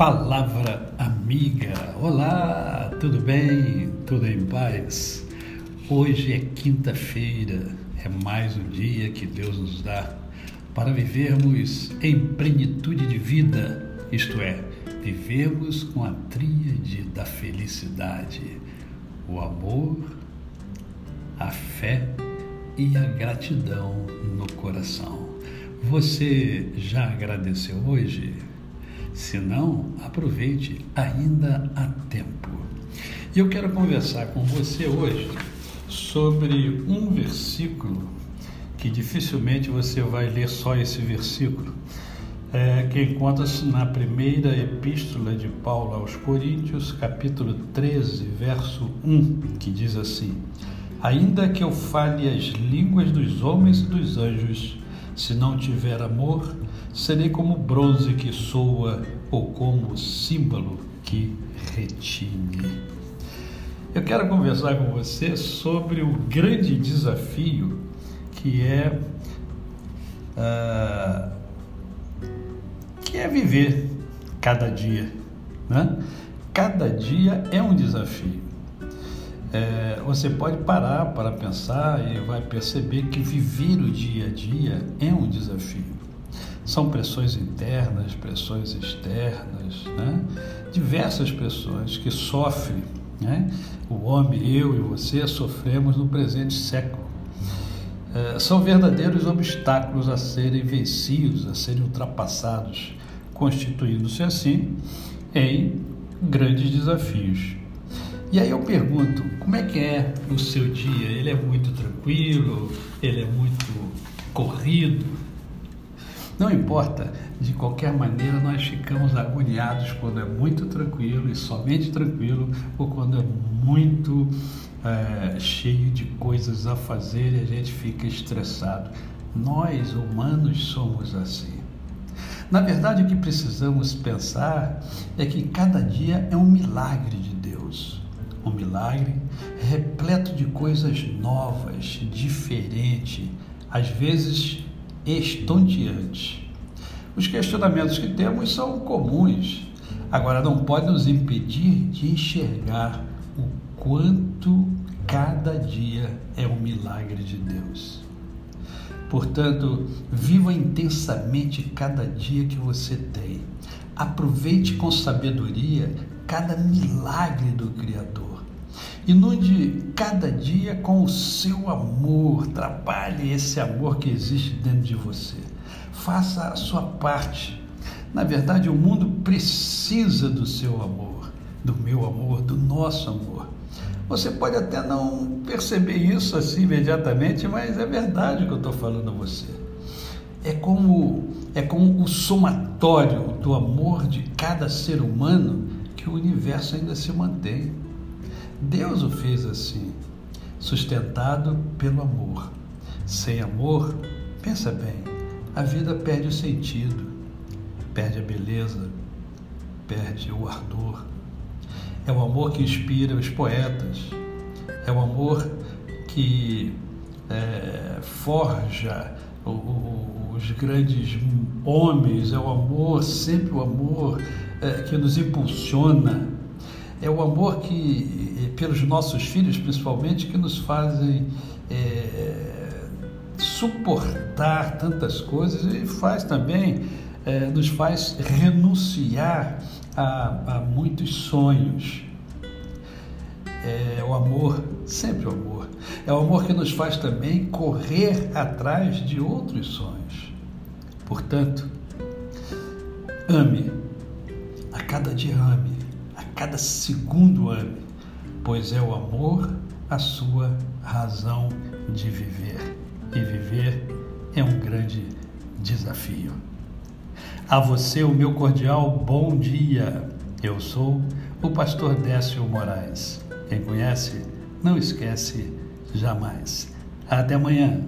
[0.00, 1.74] Palavra Amiga.
[2.00, 3.90] Olá, tudo bem?
[4.06, 5.26] Tudo em paz?
[5.90, 10.16] Hoje é quinta-feira, é mais um dia que Deus nos dá
[10.74, 14.64] para vivermos em plenitude de vida, isto é,
[15.02, 18.56] vivermos com a tríade da felicidade,
[19.28, 19.98] o amor,
[21.38, 22.08] a fé
[22.78, 25.28] e a gratidão no coração.
[25.90, 28.32] Você já agradeceu hoje?
[29.14, 32.48] Se não, aproveite, ainda há tempo.
[33.34, 35.30] E eu quero conversar com você hoje
[35.88, 38.08] sobre um versículo
[38.80, 41.74] que dificilmente você vai ler só esse versículo,
[42.52, 49.70] é, que encontra-se na primeira epístola de Paulo aos Coríntios, capítulo 13, verso 1, que
[49.70, 50.34] diz assim:
[51.02, 54.78] Ainda que eu fale as línguas dos homens e dos anjos,
[55.20, 56.56] se não tiver amor,
[56.94, 61.36] serei como bronze que soa ou como símbolo que
[61.74, 62.80] retine.
[63.94, 67.78] Eu quero conversar com você sobre o grande desafio
[68.32, 68.98] que é
[70.38, 71.30] uh,
[73.02, 73.90] que é viver
[74.40, 75.12] cada dia,
[75.68, 75.98] né?
[76.54, 78.40] Cada dia é um desafio.
[79.52, 84.82] É, você pode parar para pensar e vai perceber que viver o dia a dia
[85.00, 85.98] é um desafio.
[86.64, 90.22] São pressões internas, pressões externas, né?
[90.72, 92.84] diversas pressões que sofrem.
[93.20, 93.50] Né?
[93.88, 97.10] O homem, eu e você sofremos no presente século.
[98.14, 102.94] É, são verdadeiros obstáculos a serem vencidos, a serem ultrapassados,
[103.34, 104.76] constituindo-se assim
[105.34, 105.80] em
[106.22, 107.59] grandes desafios.
[108.32, 111.08] E aí eu pergunto, como é que é o seu dia?
[111.08, 112.70] Ele é muito tranquilo?
[113.02, 113.66] Ele é muito
[114.32, 115.04] corrido?
[116.38, 122.48] Não importa, de qualquer maneira nós ficamos agoniados quando é muito tranquilo e somente tranquilo,
[122.78, 123.24] ou quando é
[123.64, 124.28] muito
[124.84, 128.90] é, cheio de coisas a fazer e a gente fica estressado.
[129.34, 131.58] Nós, humanos, somos assim.
[132.48, 134.80] Na verdade, o que precisamos pensar
[135.18, 138.00] é que cada dia é um milagre de Deus
[138.44, 139.14] um milagre
[139.68, 143.28] repleto de coisas novas, diferentes,
[143.70, 144.64] às vezes
[145.04, 146.40] estonteantes.
[147.16, 149.66] Os questionamentos que temos são comuns,
[150.10, 153.04] agora não pode nos impedir de enxergar
[153.36, 153.44] o
[153.76, 154.66] quanto
[155.06, 158.00] cada dia é um milagre de Deus.
[159.08, 163.40] Portanto, viva intensamente cada dia que você tem.
[163.96, 165.92] Aproveite com sabedoria
[166.28, 168.29] cada milagre do Criador.
[169.06, 175.36] Inunde cada dia com o seu amor, trabalhe esse amor que existe dentro de você.
[175.92, 177.60] Faça a sua parte.
[178.12, 181.30] Na verdade, o mundo precisa do seu amor,
[181.64, 183.48] do meu amor, do nosso amor.
[184.08, 188.72] Você pode até não perceber isso assim imediatamente, mas é verdade o que eu estou
[188.72, 189.46] falando a você.
[190.42, 196.74] É como, é como o somatório do amor de cada ser humano que o universo
[196.74, 197.72] ainda se mantém.
[198.60, 199.92] Deus o fez assim,
[200.58, 202.50] sustentado pelo amor.
[203.06, 203.94] Sem amor,
[204.42, 205.02] pensa bem,
[205.56, 207.10] a vida perde o sentido,
[207.94, 208.88] perde a beleza,
[209.88, 211.04] perde o ardor.
[212.06, 214.10] É o amor que inspira os poetas,
[214.86, 215.50] é o amor
[216.08, 216.74] que
[217.28, 221.18] é, forja os grandes
[221.64, 224.22] homens, é o amor, sempre o amor
[224.60, 226.28] é, que nos impulsiona,
[227.02, 231.26] é o amor que, pelos nossos filhos principalmente, que nos fazem
[231.70, 232.70] é,
[233.38, 236.86] suportar tantas coisas e faz também,
[237.24, 239.62] é, nos faz renunciar
[239.96, 242.02] a, a muitos sonhos.
[243.62, 245.68] É o amor, sempre o amor.
[246.06, 250.32] É o amor que nos faz também correr atrás de outros sonhos.
[251.04, 251.68] Portanto,
[253.28, 253.70] ame
[254.72, 255.69] a cada dia ame,
[256.40, 257.82] cada segundo ame,
[258.42, 259.58] pois é o amor
[259.90, 261.50] a sua razão
[261.92, 262.78] de viver.
[263.14, 263.86] E viver
[264.34, 265.06] é um grande
[265.58, 266.32] desafio.
[267.46, 270.08] A você, o meu cordial bom dia.
[270.42, 271.02] Eu sou
[271.42, 273.22] o pastor Décio Moraes.
[273.50, 274.24] Quem conhece,
[274.62, 275.54] não esquece
[275.94, 276.72] jamais.
[277.06, 277.82] Até amanhã.